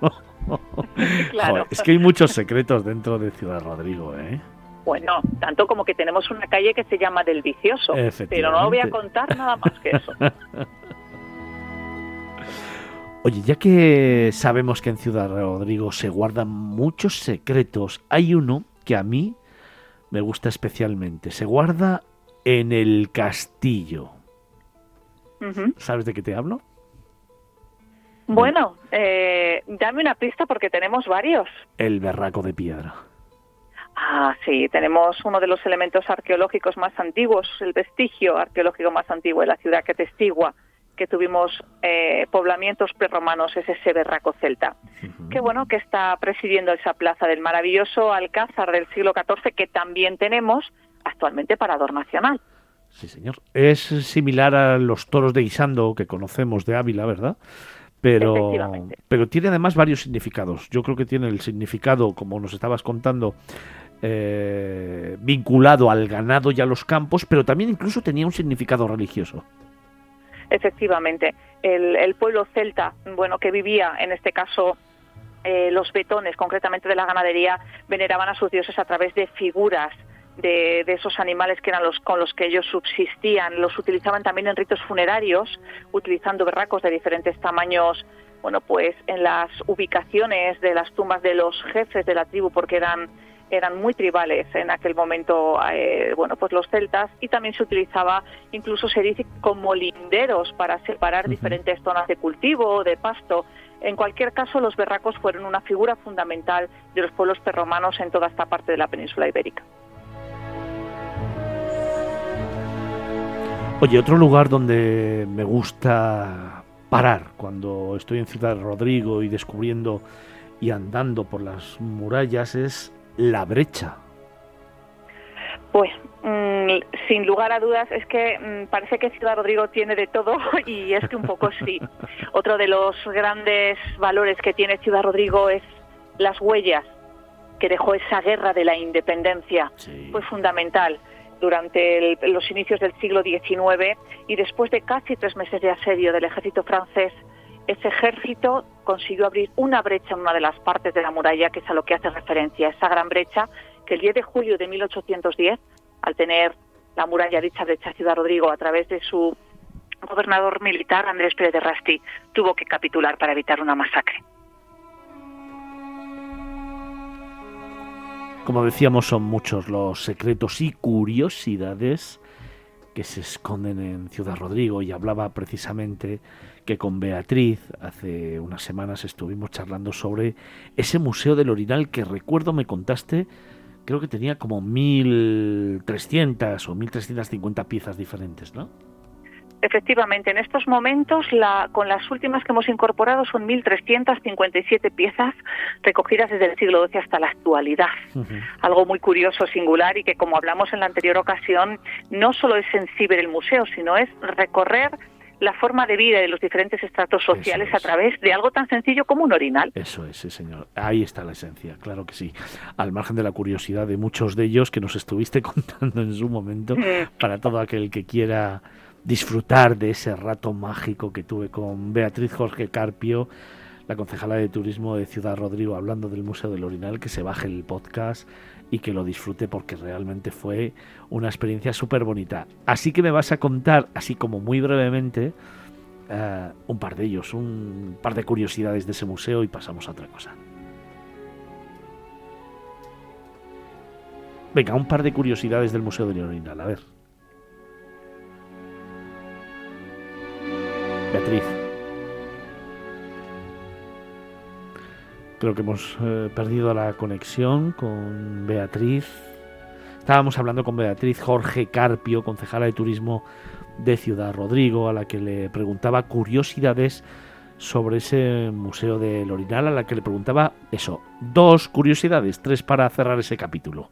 claro. 1.30 1.66
es 1.68 1.82
que 1.82 1.90
hay 1.90 1.98
muchos 1.98 2.30
secretos 2.32 2.84
dentro 2.84 3.18
de 3.18 3.32
Ciudad 3.32 3.60
Rodrigo, 3.60 4.16
¿eh? 4.16 4.40
Bueno, 4.84 5.20
tanto 5.40 5.66
como 5.66 5.84
que 5.84 5.94
tenemos 5.94 6.30
una 6.30 6.46
calle 6.46 6.74
que 6.74 6.84
se 6.84 6.98
llama 6.98 7.22
Del 7.22 7.42
Vicioso, 7.42 7.94
pero 8.28 8.50
no 8.50 8.68
voy 8.68 8.80
a 8.80 8.90
contar 8.90 9.36
nada 9.36 9.56
más 9.56 9.78
que 9.80 9.90
eso. 9.90 10.12
Oye, 13.24 13.40
ya 13.42 13.54
que 13.54 14.30
sabemos 14.32 14.82
que 14.82 14.90
en 14.90 14.96
Ciudad 14.96 15.28
Rodrigo 15.28 15.92
se 15.92 16.08
guardan 16.08 16.48
muchos 16.48 17.20
secretos, 17.20 18.04
hay 18.08 18.34
uno 18.34 18.64
que 18.84 18.96
a 18.96 19.04
mí 19.04 19.36
me 20.10 20.20
gusta 20.20 20.48
especialmente. 20.48 21.30
Se 21.30 21.44
guarda 21.44 22.02
en 22.44 22.72
el 22.72 23.10
castillo. 23.12 24.10
¿Sabes 25.76 26.04
de 26.04 26.14
qué 26.14 26.22
te 26.22 26.34
hablo? 26.34 26.62
Bueno, 28.26 28.76
eh, 28.90 29.62
dame 29.68 30.00
una 30.00 30.16
pista 30.16 30.46
porque 30.46 30.68
tenemos 30.68 31.06
varios. 31.06 31.48
El 31.78 32.00
berraco 32.00 32.42
de 32.42 32.54
piedra. 32.54 32.94
Ah, 33.94 34.34
sí, 34.44 34.68
tenemos 34.68 35.24
uno 35.24 35.38
de 35.38 35.46
los 35.46 35.64
elementos 35.64 36.08
arqueológicos 36.10 36.76
más 36.76 36.98
antiguos, 36.98 37.48
el 37.60 37.72
vestigio 37.72 38.36
arqueológico 38.36 38.90
más 38.90 39.08
antiguo 39.10 39.42
de 39.42 39.46
la 39.46 39.56
ciudad 39.58 39.84
que 39.84 39.94
testigua 39.94 40.54
que 40.96 41.06
tuvimos 41.06 41.62
eh, 41.82 42.26
poblamientos 42.30 42.90
prerromanos 42.96 43.56
es 43.56 43.68
ese 43.68 43.92
berraco 43.92 44.34
celta, 44.40 44.76
que 45.30 45.40
bueno, 45.40 45.66
que 45.66 45.76
está 45.76 46.16
presidiendo 46.20 46.72
esa 46.72 46.94
plaza 46.94 47.26
del 47.26 47.40
maravilloso 47.40 48.12
Alcázar 48.12 48.70
del 48.72 48.86
siglo 48.94 49.12
XIV 49.14 49.54
que 49.54 49.66
también 49.66 50.18
tenemos 50.18 50.72
actualmente 51.04 51.56
parador 51.56 51.92
nacional. 51.92 52.40
Sí, 52.90 53.08
señor. 53.08 53.36
Es 53.54 53.80
similar 53.80 54.54
a 54.54 54.78
los 54.78 55.06
toros 55.06 55.32
de 55.32 55.40
Guisando 55.40 55.94
que 55.94 56.06
conocemos 56.06 56.66
de 56.66 56.76
Ávila, 56.76 57.06
¿verdad? 57.06 57.36
Pero, 58.02 58.52
pero 59.08 59.28
tiene 59.28 59.48
además 59.48 59.74
varios 59.76 60.02
significados. 60.02 60.68
Yo 60.70 60.82
creo 60.82 60.96
que 60.96 61.06
tiene 61.06 61.28
el 61.28 61.40
significado, 61.40 62.14
como 62.14 62.40
nos 62.40 62.52
estabas 62.52 62.82
contando, 62.82 63.34
eh, 64.02 65.16
vinculado 65.20 65.88
al 65.88 66.08
ganado 66.08 66.50
y 66.50 66.60
a 66.60 66.66
los 66.66 66.84
campos, 66.84 67.24
pero 67.24 67.44
también 67.44 67.70
incluso 67.70 68.02
tenía 68.02 68.26
un 68.26 68.32
significado 68.32 68.88
religioso. 68.88 69.44
Efectivamente, 70.52 71.34
el, 71.62 72.14
pueblo 72.14 72.46
celta, 72.52 72.92
bueno, 73.16 73.38
que 73.38 73.50
vivía 73.50 73.94
en 73.98 74.12
este 74.12 74.32
caso 74.32 74.76
eh, 75.44 75.70
los 75.70 75.90
betones, 75.92 76.36
concretamente 76.36 76.90
de 76.90 76.94
la 76.94 77.06
ganadería, 77.06 77.58
veneraban 77.88 78.28
a 78.28 78.34
sus 78.34 78.50
dioses 78.50 78.78
a 78.78 78.84
través 78.84 79.14
de 79.14 79.26
figuras 79.28 79.92
de, 80.36 80.84
esos 80.86 81.18
animales 81.18 81.58
que 81.62 81.70
eran 81.70 81.82
los 81.82 81.98
con 82.00 82.20
los 82.20 82.34
que 82.34 82.46
ellos 82.46 82.66
subsistían. 82.66 83.62
Los 83.62 83.78
utilizaban 83.78 84.22
también 84.22 84.46
en 84.46 84.56
ritos 84.56 84.80
funerarios, 84.82 85.58
utilizando 85.90 86.44
berracos 86.44 86.82
de 86.82 86.90
diferentes 86.90 87.40
tamaños, 87.40 88.04
bueno, 88.42 88.60
pues 88.60 88.94
en 89.06 89.22
las 89.22 89.50
ubicaciones 89.66 90.60
de 90.60 90.74
las 90.74 90.92
tumbas 90.92 91.22
de 91.22 91.34
los 91.34 91.62
jefes 91.72 92.04
de 92.04 92.14
la 92.14 92.26
tribu, 92.26 92.50
porque 92.50 92.76
eran 92.76 93.08
eran 93.56 93.80
muy 93.80 93.94
tribales 93.94 94.46
en 94.54 94.70
aquel 94.70 94.94
momento, 94.94 95.60
eh, 95.70 96.14
bueno, 96.16 96.36
pues 96.36 96.52
los 96.52 96.66
celtas, 96.68 97.10
y 97.20 97.28
también 97.28 97.54
se 97.54 97.62
utilizaba, 97.62 98.24
incluso 98.50 98.88
se 98.88 99.02
dice, 99.02 99.26
como 99.40 99.74
linderos 99.74 100.52
para 100.54 100.78
separar 100.86 101.28
diferentes 101.28 101.80
zonas 101.82 102.06
de 102.08 102.16
cultivo, 102.16 102.82
de 102.82 102.96
pasto. 102.96 103.44
En 103.82 103.96
cualquier 103.96 104.32
caso, 104.32 104.60
los 104.60 104.74
berracos 104.76 105.16
fueron 105.18 105.44
una 105.44 105.60
figura 105.60 105.96
fundamental 105.96 106.68
de 106.94 107.02
los 107.02 107.12
pueblos 107.12 107.38
perromanos 107.40 108.00
en 108.00 108.10
toda 108.10 108.28
esta 108.28 108.46
parte 108.46 108.72
de 108.72 108.78
la 108.78 108.88
península 108.88 109.28
ibérica. 109.28 109.62
Oye, 113.80 113.98
otro 113.98 114.16
lugar 114.16 114.48
donde 114.48 115.26
me 115.28 115.42
gusta 115.42 116.62
parar 116.88 117.32
cuando 117.36 117.96
estoy 117.96 118.18
en 118.18 118.26
Ciudad 118.26 118.56
Rodrigo 118.60 119.22
y 119.22 119.28
descubriendo 119.28 120.00
y 120.60 120.70
andando 120.70 121.24
por 121.24 121.42
las 121.42 121.80
murallas 121.80 122.54
es 122.54 122.92
la 123.16 123.44
brecha? 123.44 123.96
Pues 125.72 125.90
mm, 126.22 126.68
sin 127.08 127.24
lugar 127.26 127.50
a 127.52 127.60
dudas 127.60 127.90
es 127.90 128.04
que 128.06 128.38
mm, 128.38 128.66
parece 128.68 128.98
que 128.98 129.10
Ciudad 129.10 129.36
Rodrigo 129.36 129.68
tiene 129.68 129.94
de 129.96 130.06
todo 130.06 130.36
y 130.66 130.92
es 130.92 131.08
que 131.08 131.16
un 131.16 131.22
poco 131.22 131.50
sí. 131.64 131.80
Otro 132.32 132.58
de 132.58 132.68
los 132.68 132.96
grandes 133.06 133.78
valores 133.98 134.36
que 134.38 134.52
tiene 134.52 134.78
Ciudad 134.78 135.02
Rodrigo 135.02 135.48
es 135.48 135.62
las 136.18 136.40
huellas 136.40 136.84
que 137.58 137.68
dejó 137.68 137.94
esa 137.94 138.20
guerra 138.20 138.52
de 138.52 138.64
la 138.64 138.76
independencia. 138.76 139.70
Fue 140.10 140.20
fundamental 140.22 140.98
durante 141.40 142.18
los 142.22 142.50
inicios 142.50 142.80
del 142.80 142.92
siglo 143.00 143.22
XIX 143.22 143.96
y 144.26 144.36
después 144.36 144.70
de 144.70 144.80
casi 144.80 145.16
tres 145.16 145.36
meses 145.36 145.60
de 145.60 145.70
asedio 145.70 146.12
del 146.12 146.24
ejército 146.24 146.62
francés 146.62 147.12
ese 147.66 147.88
ejército 147.88 148.64
consiguió 148.84 149.26
abrir 149.26 149.50
una 149.56 149.82
brecha 149.82 150.14
en 150.14 150.20
una 150.20 150.32
de 150.32 150.40
las 150.40 150.58
partes 150.60 150.94
de 150.94 151.02
la 151.02 151.10
muralla, 151.10 151.50
que 151.50 151.60
es 151.60 151.70
a 151.70 151.74
lo 151.74 151.84
que 151.84 151.94
hace 151.94 152.10
referencia, 152.10 152.68
esa 152.68 152.88
gran 152.88 153.08
brecha 153.08 153.48
que 153.86 153.94
el 153.94 154.00
10 154.00 154.14
de 154.14 154.22
julio 154.22 154.58
de 154.58 154.68
1810, 154.68 155.58
al 156.02 156.16
tener 156.16 156.54
la 156.96 157.06
muralla 157.06 157.40
dicha 157.40 157.64
brecha 157.64 157.92
Ciudad 157.92 158.16
Rodrigo 158.16 158.50
a 158.50 158.56
través 158.56 158.88
de 158.88 159.00
su 159.00 159.36
gobernador 160.00 160.60
militar, 160.60 161.06
Andrés 161.06 161.34
Pérez 161.34 161.52
de 161.52 161.60
Rasti, 161.60 162.02
tuvo 162.32 162.54
que 162.54 162.64
capitular 162.64 163.16
para 163.18 163.32
evitar 163.32 163.60
una 163.60 163.74
masacre. 163.74 164.22
Como 168.44 168.64
decíamos, 168.64 169.06
son 169.06 169.22
muchos 169.22 169.68
los 169.68 170.02
secretos 170.02 170.60
y 170.60 170.72
curiosidades 170.72 172.20
que 172.92 173.04
se 173.04 173.20
esconden 173.20 173.78
en 173.78 174.08
Ciudad 174.08 174.36
Rodrigo 174.36 174.82
y 174.82 174.90
hablaba 174.90 175.28
precisamente 175.32 176.20
que 176.64 176.78
con 176.78 177.00
Beatriz 177.00 177.60
hace 177.80 178.38
unas 178.40 178.62
semanas 178.62 179.04
estuvimos 179.04 179.50
charlando 179.50 179.92
sobre 179.92 180.34
ese 180.76 180.98
Museo 180.98 181.36
del 181.36 181.50
Orinal 181.50 181.90
que 181.90 182.04
recuerdo 182.04 182.52
me 182.52 182.66
contaste, 182.66 183.26
creo 183.84 184.00
que 184.00 184.08
tenía 184.08 184.38
como 184.38 184.62
1.300 184.62 186.68
o 186.68 186.74
1.350 186.74 187.66
piezas 187.66 187.96
diferentes, 187.96 188.54
¿no? 188.54 188.68
Efectivamente, 189.62 190.32
en 190.32 190.38
estos 190.38 190.66
momentos, 190.66 191.24
la, 191.30 191.68
con 191.70 191.86
las 191.86 192.10
últimas 192.10 192.42
que 192.42 192.50
hemos 192.50 192.68
incorporado, 192.68 193.24
son 193.24 193.46
1.357 193.46 194.92
piezas 194.92 195.34
recogidas 195.82 196.30
desde 196.30 196.46
el 196.46 196.58
siglo 196.58 196.84
XII 196.88 196.98
hasta 196.98 197.20
la 197.20 197.28
actualidad. 197.28 197.86
Algo 198.60 198.84
muy 198.86 198.98
curioso, 198.98 199.46
singular 199.46 199.96
y 199.96 200.02
que, 200.02 200.16
como 200.16 200.36
hablamos 200.36 200.72
en 200.72 200.80
la 200.80 200.86
anterior 200.86 201.16
ocasión, 201.16 201.78
no 202.10 202.32
solo 202.32 202.56
es 202.56 202.66
sensible 202.72 203.20
el 203.20 203.28
museo, 203.28 203.64
sino 203.66 203.96
es 203.96 204.08
recorrer 204.20 204.90
la 205.42 205.52
forma 205.54 205.86
de 205.86 205.96
vida 205.96 206.20
de 206.20 206.28
los 206.28 206.38
diferentes 206.38 206.80
estratos 206.84 207.24
sociales 207.24 207.68
a 207.74 207.80
través 207.80 208.18
de 208.20 208.32
algo 208.32 208.52
tan 208.52 208.68
sencillo 208.68 209.04
como 209.04 209.24
un 209.24 209.32
orinal. 209.32 209.72
Eso 209.74 210.06
es, 210.06 210.16
sí, 210.16 210.30
señor. 210.30 210.68
Ahí 210.76 211.02
está 211.02 211.24
la 211.24 211.32
esencia, 211.32 211.76
claro 211.80 212.06
que 212.06 212.14
sí. 212.14 212.32
Al 212.76 212.92
margen 212.92 213.16
de 213.16 213.24
la 213.24 213.32
curiosidad 213.32 213.88
de 213.88 213.96
muchos 213.96 214.36
de 214.36 214.44
ellos 214.44 214.70
que 214.70 214.80
nos 214.80 214.94
estuviste 214.94 215.42
contando 215.42 216.00
en 216.00 216.14
su 216.14 216.28
momento, 216.28 216.76
mm. 216.76 217.18
para 217.18 217.38
todo 217.38 217.58
aquel 217.58 217.90
que 217.90 218.04
quiera 218.04 218.62
disfrutar 219.02 219.76
de 219.76 219.90
ese 219.90 220.14
rato 220.14 220.52
mágico 220.52 221.12
que 221.12 221.24
tuve 221.24 221.48
con 221.48 221.92
Beatriz 221.92 222.32
Jorge 222.32 222.68
Carpio, 222.68 223.28
la 223.88 223.96
concejala 223.96 224.36
de 224.36 224.48
turismo 224.48 224.96
de 224.96 225.06
Ciudad 225.06 225.36
Rodrigo, 225.36 225.74
hablando 225.74 226.08
del 226.08 226.22
Museo 226.22 226.50
del 226.50 226.62
Orinal, 226.62 227.00
que 227.00 227.08
se 227.08 227.24
baje 227.24 227.48
el 227.48 227.64
podcast 227.64 228.28
y 228.72 228.78
que 228.78 228.94
lo 228.94 229.04
disfrute 229.04 229.48
porque 229.48 229.76
realmente 229.76 230.30
fue 230.30 230.72
una 231.10 231.28
experiencia 231.28 231.74
súper 231.74 232.04
bonita. 232.04 232.46
Así 232.64 232.90
que 232.90 233.02
me 233.02 233.10
vas 233.10 233.30
a 233.30 233.36
contar, 233.36 233.88
así 233.92 234.14
como 234.14 234.40
muy 234.40 234.62
brevemente, 234.62 235.34
eh, 236.08 236.50
un 236.66 236.78
par 236.78 236.96
de 236.96 237.04
ellos, 237.04 237.34
un 237.34 237.98
par 238.00 238.14
de 238.14 238.24
curiosidades 238.24 238.86
de 238.86 238.92
ese 238.92 239.04
museo 239.04 239.44
y 239.44 239.48
pasamos 239.48 239.86
a 239.88 239.90
otra 239.90 240.06
cosa. 240.08 240.34
Venga, 244.54 244.74
un 244.74 244.88
par 244.88 245.02
de 245.02 245.12
curiosidades 245.12 245.70
del 245.72 245.82
Museo 245.82 246.06
del 246.06 246.24
Orinal, 246.24 246.58
a 246.58 246.66
ver. 246.66 246.80
Beatriz. 251.12 251.61
Creo 255.42 255.56
que 255.56 255.62
hemos 255.62 255.98
eh, 256.00 256.30
perdido 256.32 256.72
la 256.72 256.92
conexión 256.92 257.72
con 257.72 258.46
Beatriz. 258.46 259.08
Estábamos 259.98 260.38
hablando 260.38 260.62
con 260.62 260.76
Beatriz 260.76 261.20
Jorge 261.20 261.66
Carpio, 261.66 262.22
concejala 262.22 262.66
de 262.66 262.72
turismo 262.72 263.24
de 263.78 263.96
Ciudad 263.96 264.32
Rodrigo, 264.32 264.88
a 264.88 264.92
la 264.92 265.06
que 265.06 265.18
le 265.18 265.50
preguntaba 265.50 266.04
curiosidades 266.04 267.02
sobre 267.58 267.96
ese 267.96 268.52
museo 268.52 269.00
del 269.00 269.32
Orinal, 269.32 269.66
a 269.66 269.72
la 269.72 269.82
que 269.82 269.96
le 269.96 270.02
preguntaba 270.02 270.52
eso, 270.70 271.00
dos 271.20 271.66
curiosidades, 271.66 272.38
tres 272.38 272.62
para 272.62 272.88
cerrar 272.88 273.18
ese 273.18 273.36
capítulo. 273.36 273.90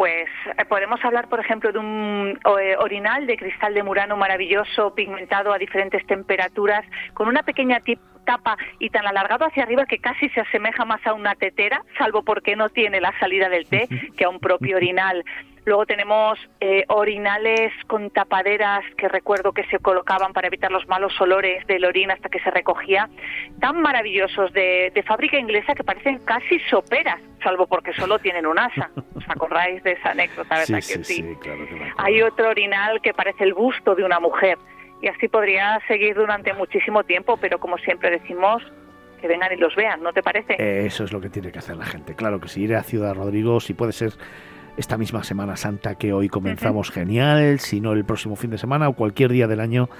Pues 0.00 0.30
eh, 0.56 0.64
podemos 0.64 0.98
hablar, 1.04 1.28
por 1.28 1.40
ejemplo, 1.40 1.72
de 1.72 1.78
un 1.78 2.38
eh, 2.58 2.74
orinal 2.78 3.26
de 3.26 3.36
cristal 3.36 3.74
de 3.74 3.82
Murano 3.82 4.16
maravilloso, 4.16 4.94
pigmentado 4.94 5.52
a 5.52 5.58
diferentes 5.58 6.06
temperaturas, 6.06 6.86
con 7.12 7.28
una 7.28 7.42
pequeña 7.42 7.82
tapa 8.24 8.56
y 8.78 8.88
tan 8.88 9.06
alargado 9.06 9.44
hacia 9.44 9.62
arriba 9.62 9.84
que 9.84 9.98
casi 9.98 10.30
se 10.30 10.40
asemeja 10.40 10.86
más 10.86 11.06
a 11.06 11.12
una 11.12 11.34
tetera, 11.34 11.84
salvo 11.98 12.22
porque 12.22 12.56
no 12.56 12.70
tiene 12.70 12.98
la 12.98 13.12
salida 13.20 13.50
del 13.50 13.66
té, 13.66 13.88
que 14.16 14.24
a 14.24 14.30
un 14.30 14.40
propio 14.40 14.78
orinal. 14.78 15.22
Luego 15.64 15.84
tenemos 15.84 16.38
eh, 16.60 16.84
orinales 16.88 17.72
con 17.86 18.10
tapaderas 18.10 18.82
que 18.96 19.08
recuerdo 19.08 19.52
que 19.52 19.64
se 19.64 19.78
colocaban 19.78 20.32
para 20.32 20.46
evitar 20.46 20.70
los 20.70 20.86
malos 20.88 21.18
olores 21.20 21.66
del 21.66 21.84
orín 21.84 22.10
hasta 22.10 22.28
que 22.28 22.40
se 22.40 22.50
recogía, 22.50 23.08
tan 23.60 23.80
maravillosos 23.80 24.52
de, 24.52 24.92
fábrica 25.06 25.38
inglesa 25.38 25.74
que 25.74 25.84
parecen 25.84 26.18
casi 26.24 26.60
soperas, 26.70 27.20
salvo 27.42 27.66
porque 27.66 27.92
solo 27.94 28.18
tienen 28.18 28.46
un 28.46 28.58
asa. 28.58 28.90
¿Os 29.14 29.24
acordáis 29.28 29.82
de 29.82 29.92
esa 29.92 30.10
anécdota, 30.10 30.58
verdad 30.58 30.78
que 30.78 31.04
sí? 31.04 31.24
Hay 31.96 32.22
otro 32.22 32.50
orinal 32.50 33.00
que 33.02 33.12
parece 33.12 33.44
el 33.44 33.54
busto 33.54 33.94
de 33.94 34.04
una 34.04 34.20
mujer 34.20 34.56
y 35.02 35.08
así 35.08 35.28
podría 35.28 35.80
seguir 35.88 36.14
durante 36.14 36.52
muchísimo 36.52 37.04
tiempo, 37.04 37.36
pero 37.38 37.58
como 37.58 37.78
siempre 37.78 38.10
decimos, 38.10 38.62
que 39.20 39.28
vengan 39.28 39.52
y 39.52 39.56
los 39.56 39.74
vean, 39.76 40.02
¿no 40.02 40.12
te 40.12 40.22
parece? 40.22 40.56
Eso 40.58 41.04
es 41.04 41.12
lo 41.12 41.20
que 41.20 41.28
tiene 41.28 41.52
que 41.52 41.58
hacer 41.58 41.76
la 41.76 41.86
gente. 41.86 42.14
Claro 42.14 42.40
que 42.40 42.48
si 42.48 42.62
ir 42.62 42.74
a 42.74 42.82
Ciudad 42.82 43.14
Rodrigo, 43.14 43.60
si 43.60 43.74
puede 43.74 43.92
ser 43.92 44.12
esta 44.80 44.96
misma 44.96 45.22
Semana 45.24 45.56
Santa 45.56 45.96
que 45.96 46.14
hoy 46.14 46.30
comenzamos 46.30 46.90
genial, 46.90 47.60
si 47.60 47.82
no 47.82 47.92
el 47.92 48.06
próximo 48.06 48.34
fin 48.34 48.50
de 48.50 48.56
semana 48.56 48.88
o 48.88 48.94
cualquier 48.94 49.30
día 49.30 49.46
del 49.46 49.60
año, 49.60 49.90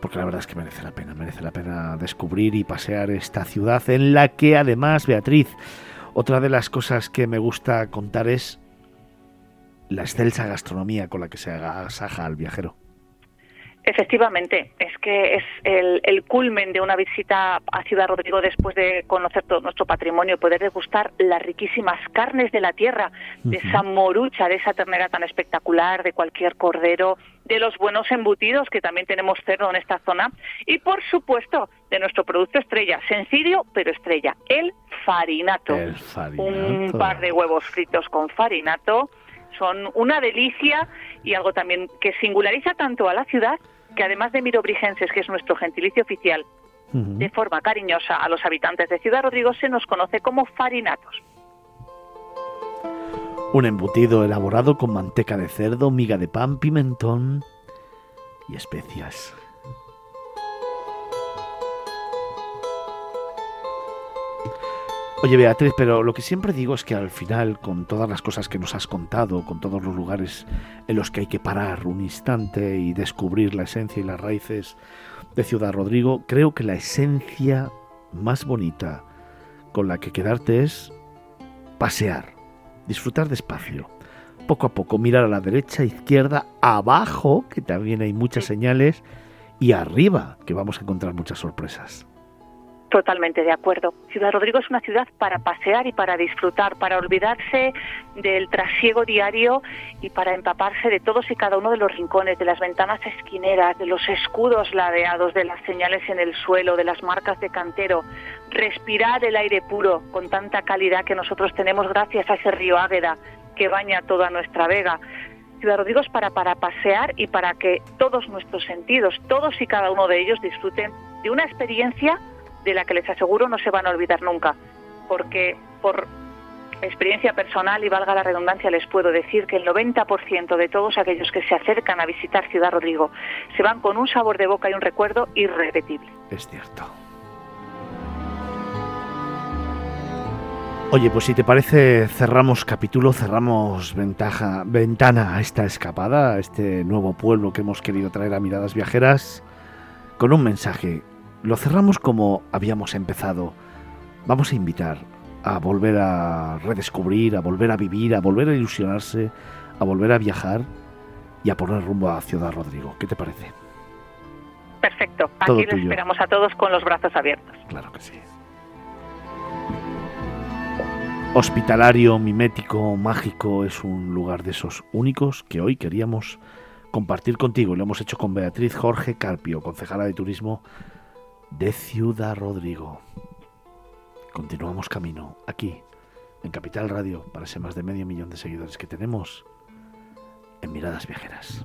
porque 0.00 0.18
la 0.18 0.24
verdad 0.24 0.40
es 0.40 0.48
que 0.48 0.56
merece 0.56 0.82
la 0.82 0.90
pena, 0.90 1.14
merece 1.14 1.42
la 1.42 1.52
pena 1.52 1.96
descubrir 1.96 2.56
y 2.56 2.64
pasear 2.64 3.10
esta 3.10 3.44
ciudad 3.44 3.88
en 3.88 4.12
la 4.12 4.26
que 4.28 4.56
además, 4.56 5.06
Beatriz, 5.06 5.46
otra 6.12 6.40
de 6.40 6.48
las 6.48 6.70
cosas 6.70 7.08
que 7.08 7.28
me 7.28 7.38
gusta 7.38 7.86
contar 7.86 8.26
es 8.26 8.58
la 9.88 10.02
excelsa 10.02 10.44
gastronomía 10.44 11.06
con 11.06 11.20
la 11.20 11.28
que 11.28 11.38
se 11.38 11.52
agasaja 11.52 12.26
al 12.26 12.34
viajero. 12.34 12.74
Efectivamente, 13.82 14.72
es 14.78 14.96
que 14.98 15.36
es 15.36 15.44
el, 15.64 16.22
culmen 16.24 16.72
de 16.72 16.80
una 16.80 16.96
visita 16.96 17.56
a 17.56 17.82
Ciudad 17.84 18.08
Rodrigo 18.08 18.40
después 18.40 18.74
de 18.76 19.04
conocer 19.06 19.42
todo 19.44 19.60
nuestro 19.62 19.86
patrimonio, 19.86 20.38
poder 20.38 20.60
degustar 20.60 21.12
las 21.18 21.40
riquísimas 21.42 21.98
carnes 22.12 22.52
de 22.52 22.60
la 22.60 22.72
tierra, 22.72 23.10
de 23.42 23.56
esa 23.56 23.82
morucha, 23.82 24.48
de 24.48 24.56
esa 24.56 24.74
ternera 24.74 25.08
tan 25.08 25.22
espectacular, 25.22 26.02
de 26.02 26.12
cualquier 26.12 26.56
cordero, 26.56 27.16
de 27.46 27.58
los 27.58 27.76
buenos 27.78 28.10
embutidos, 28.12 28.68
que 28.68 28.82
también 28.82 29.06
tenemos 29.06 29.38
cerdo 29.46 29.70
en 29.70 29.76
esta 29.76 29.98
zona, 30.00 30.30
y 30.66 30.78
por 30.78 31.02
supuesto 31.10 31.70
de 31.90 31.98
nuestro 31.98 32.24
producto 32.24 32.58
estrella, 32.58 33.00
sencillo 33.08 33.64
pero 33.72 33.90
estrella, 33.90 34.36
el 34.48 34.72
farinato. 35.06 35.74
El 35.74 35.96
farinato. 35.96 36.42
Un 36.42 36.92
par 36.92 37.18
de 37.20 37.32
huevos 37.32 37.64
fritos 37.64 38.06
con 38.10 38.28
farinato 38.28 39.08
son 39.58 39.90
una 39.94 40.20
delicia 40.20 40.88
y 41.22 41.34
algo 41.34 41.52
también 41.52 41.88
que 42.00 42.12
singulariza 42.20 42.74
tanto 42.74 43.08
a 43.08 43.14
la 43.14 43.24
ciudad 43.24 43.58
que 43.96 44.04
además 44.04 44.32
de 44.32 44.42
mirobrigenses, 44.42 45.10
que 45.12 45.20
es 45.20 45.28
nuestro 45.28 45.56
gentilicio 45.56 46.02
oficial, 46.02 46.44
de 46.92 47.30
forma 47.30 47.60
cariñosa 47.60 48.16
a 48.16 48.28
los 48.28 48.44
habitantes 48.44 48.88
de 48.88 48.98
Ciudad 48.98 49.22
Rodrigo 49.22 49.54
se 49.54 49.68
nos 49.68 49.86
conoce 49.86 50.20
como 50.20 50.44
farinatos. 50.44 51.22
Un 53.52 53.66
embutido 53.66 54.24
elaborado 54.24 54.76
con 54.76 54.92
manteca 54.92 55.36
de 55.36 55.48
cerdo, 55.48 55.90
miga 55.90 56.18
de 56.18 56.28
pan, 56.28 56.58
pimentón 56.58 57.42
y 58.48 58.56
especias. 58.56 59.39
Oye 65.22 65.36
Beatriz, 65.36 65.74
pero 65.76 66.02
lo 66.02 66.14
que 66.14 66.22
siempre 66.22 66.54
digo 66.54 66.72
es 66.72 66.82
que 66.82 66.94
al 66.94 67.10
final, 67.10 67.60
con 67.60 67.84
todas 67.84 68.08
las 68.08 68.22
cosas 68.22 68.48
que 68.48 68.58
nos 68.58 68.74
has 68.74 68.86
contado, 68.86 69.44
con 69.44 69.60
todos 69.60 69.84
los 69.84 69.94
lugares 69.94 70.46
en 70.88 70.96
los 70.96 71.10
que 71.10 71.20
hay 71.20 71.26
que 71.26 71.38
parar 71.38 71.86
un 71.86 72.00
instante 72.00 72.78
y 72.78 72.94
descubrir 72.94 73.54
la 73.54 73.64
esencia 73.64 74.00
y 74.00 74.06
las 74.06 74.18
raíces 74.18 74.78
de 75.36 75.44
Ciudad 75.44 75.74
Rodrigo, 75.74 76.24
creo 76.26 76.54
que 76.54 76.64
la 76.64 76.72
esencia 76.72 77.70
más 78.14 78.46
bonita 78.46 79.04
con 79.72 79.88
la 79.88 79.98
que 79.98 80.10
quedarte 80.10 80.62
es 80.62 80.90
pasear, 81.76 82.34
disfrutar 82.88 83.28
despacio, 83.28 83.90
poco 84.46 84.68
a 84.68 84.74
poco, 84.74 84.96
mirar 84.96 85.24
a 85.24 85.28
la 85.28 85.42
derecha, 85.42 85.84
izquierda, 85.84 86.46
abajo, 86.62 87.44
que 87.50 87.60
también 87.60 88.00
hay 88.00 88.14
muchas 88.14 88.46
señales, 88.46 89.04
y 89.58 89.72
arriba, 89.72 90.38
que 90.46 90.54
vamos 90.54 90.78
a 90.78 90.80
encontrar 90.80 91.12
muchas 91.12 91.40
sorpresas. 91.40 92.06
Totalmente 92.90 93.44
de 93.44 93.52
acuerdo. 93.52 93.94
Ciudad 94.10 94.32
Rodrigo 94.32 94.58
es 94.58 94.68
una 94.68 94.80
ciudad 94.80 95.06
para 95.16 95.38
pasear 95.38 95.86
y 95.86 95.92
para 95.92 96.16
disfrutar, 96.16 96.74
para 96.74 96.98
olvidarse 96.98 97.72
del 98.16 98.48
trasiego 98.50 99.04
diario 99.04 99.62
y 100.00 100.10
para 100.10 100.34
empaparse 100.34 100.88
de 100.88 100.98
todos 100.98 101.30
y 101.30 101.36
cada 101.36 101.56
uno 101.56 101.70
de 101.70 101.76
los 101.76 101.92
rincones, 101.92 102.36
de 102.40 102.44
las 102.44 102.58
ventanas 102.58 102.98
esquineras, 103.06 103.78
de 103.78 103.86
los 103.86 104.06
escudos 104.08 104.74
ladeados, 104.74 105.32
de 105.34 105.44
las 105.44 105.62
señales 105.66 106.02
en 106.08 106.18
el 106.18 106.34
suelo, 106.34 106.74
de 106.74 106.82
las 106.82 107.00
marcas 107.04 107.38
de 107.38 107.48
cantero. 107.48 108.02
Respirar 108.50 109.24
el 109.24 109.36
aire 109.36 109.62
puro 109.62 110.02
con 110.10 110.28
tanta 110.28 110.62
calidad 110.62 111.04
que 111.04 111.14
nosotros 111.14 111.54
tenemos 111.54 111.88
gracias 111.88 112.28
a 112.28 112.34
ese 112.34 112.50
río 112.50 112.76
Águeda 112.76 113.16
que 113.54 113.68
baña 113.68 114.02
toda 114.02 114.30
nuestra 114.30 114.66
vega. 114.66 114.98
Ciudad 115.60 115.76
Rodrigo 115.76 116.00
es 116.00 116.08
para, 116.08 116.30
para 116.30 116.56
pasear 116.56 117.12
y 117.16 117.28
para 117.28 117.54
que 117.54 117.82
todos 117.98 118.28
nuestros 118.28 118.64
sentidos, 118.64 119.14
todos 119.28 119.60
y 119.60 119.66
cada 119.68 119.92
uno 119.92 120.08
de 120.08 120.22
ellos 120.22 120.40
disfruten 120.42 120.90
de 121.22 121.30
una 121.30 121.44
experiencia 121.44 122.18
de 122.64 122.74
la 122.74 122.84
que 122.84 122.94
les 122.94 123.08
aseguro 123.08 123.48
no 123.48 123.58
se 123.58 123.70
van 123.70 123.86
a 123.86 123.90
olvidar 123.90 124.22
nunca, 124.22 124.54
porque 125.08 125.56
por 125.80 126.06
experiencia 126.82 127.32
personal 127.34 127.84
y 127.84 127.88
valga 127.88 128.14
la 128.14 128.22
redundancia 128.22 128.70
les 128.70 128.86
puedo 128.86 129.10
decir 129.10 129.46
que 129.46 129.56
el 129.56 129.64
90% 129.64 130.56
de 130.56 130.68
todos 130.68 130.96
aquellos 130.98 131.30
que 131.30 131.42
se 131.42 131.54
acercan 131.54 132.00
a 132.00 132.06
visitar 132.06 132.48
Ciudad 132.48 132.70
Rodrigo 132.70 133.10
se 133.56 133.62
van 133.62 133.80
con 133.80 133.96
un 133.96 134.08
sabor 134.08 134.38
de 134.38 134.46
boca 134.46 134.70
y 134.70 134.74
un 134.74 134.80
recuerdo 134.80 135.28
irrepetible. 135.34 136.08
Es 136.30 136.48
cierto. 136.48 136.84
Oye, 140.92 141.08
pues 141.08 141.26
si 141.26 141.34
te 141.34 141.44
parece, 141.44 142.08
cerramos 142.08 142.64
capítulo, 142.64 143.12
cerramos 143.12 143.94
ventaja, 143.94 144.64
ventana 144.66 145.36
a 145.36 145.40
esta 145.40 145.64
escapada, 145.64 146.34
a 146.34 146.38
este 146.40 146.82
nuevo 146.82 147.12
pueblo 147.12 147.52
que 147.52 147.60
hemos 147.60 147.80
querido 147.80 148.10
traer 148.10 148.34
a 148.34 148.40
miradas 148.40 148.74
viajeras, 148.74 149.44
con 150.18 150.32
un 150.32 150.42
mensaje 150.42 151.02
lo 151.42 151.56
cerramos 151.56 151.98
como 151.98 152.42
habíamos 152.52 152.94
empezado. 152.94 153.52
Vamos 154.26 154.52
a 154.52 154.56
invitar 154.56 154.98
a 155.42 155.58
volver 155.58 155.96
a 155.96 156.58
redescubrir, 156.58 157.36
a 157.36 157.40
volver 157.40 157.70
a 157.70 157.76
vivir, 157.76 158.14
a 158.14 158.20
volver 158.20 158.48
a 158.48 158.54
ilusionarse, 158.54 159.30
a 159.78 159.84
volver 159.84 160.12
a 160.12 160.18
viajar 160.18 160.62
y 161.42 161.50
a 161.50 161.56
poner 161.56 161.82
rumbo 161.84 162.10
a 162.10 162.20
Ciudad 162.20 162.52
Rodrigo. 162.52 162.94
¿Qué 162.98 163.06
te 163.06 163.16
parece? 163.16 163.50
Perfecto. 164.80 165.30
Aquí 165.40 165.64
les 165.64 165.74
esperamos 165.74 166.20
a 166.20 166.26
todos 166.26 166.54
con 166.56 166.72
los 166.72 166.84
brazos 166.84 167.14
abiertos. 167.14 167.56
Claro 167.68 167.90
que 167.92 168.00
sí. 168.00 168.20
Hospitalario, 171.32 172.18
mimético, 172.18 172.96
mágico, 172.96 173.64
es 173.64 173.84
un 173.84 174.12
lugar 174.12 174.42
de 174.42 174.50
esos 174.50 174.84
únicos 174.92 175.44
que 175.44 175.60
hoy 175.60 175.76
queríamos 175.76 176.40
compartir 176.90 177.38
contigo. 177.38 177.76
Lo 177.76 177.84
hemos 177.84 178.00
hecho 178.00 178.18
con 178.18 178.34
Beatriz 178.34 178.74
Jorge 178.74 179.14
Carpio, 179.14 179.60
concejala 179.60 180.04
de 180.04 180.12
turismo 180.12 180.60
de 181.50 181.72
Ciudad 181.72 182.36
Rodrigo. 182.36 183.00
Continuamos 184.32 184.88
camino 184.88 185.36
aquí, 185.46 185.82
en 186.42 186.50
Capital 186.50 186.88
Radio, 186.88 187.24
para 187.32 187.44
ese 187.44 187.58
más 187.58 187.74
de 187.74 187.82
medio 187.82 188.06
millón 188.06 188.30
de 188.30 188.36
seguidores 188.36 188.78
que 188.78 188.86
tenemos 188.86 189.44
en 190.62 190.72
Miradas 190.72 191.06
Viajeras. 191.06 191.64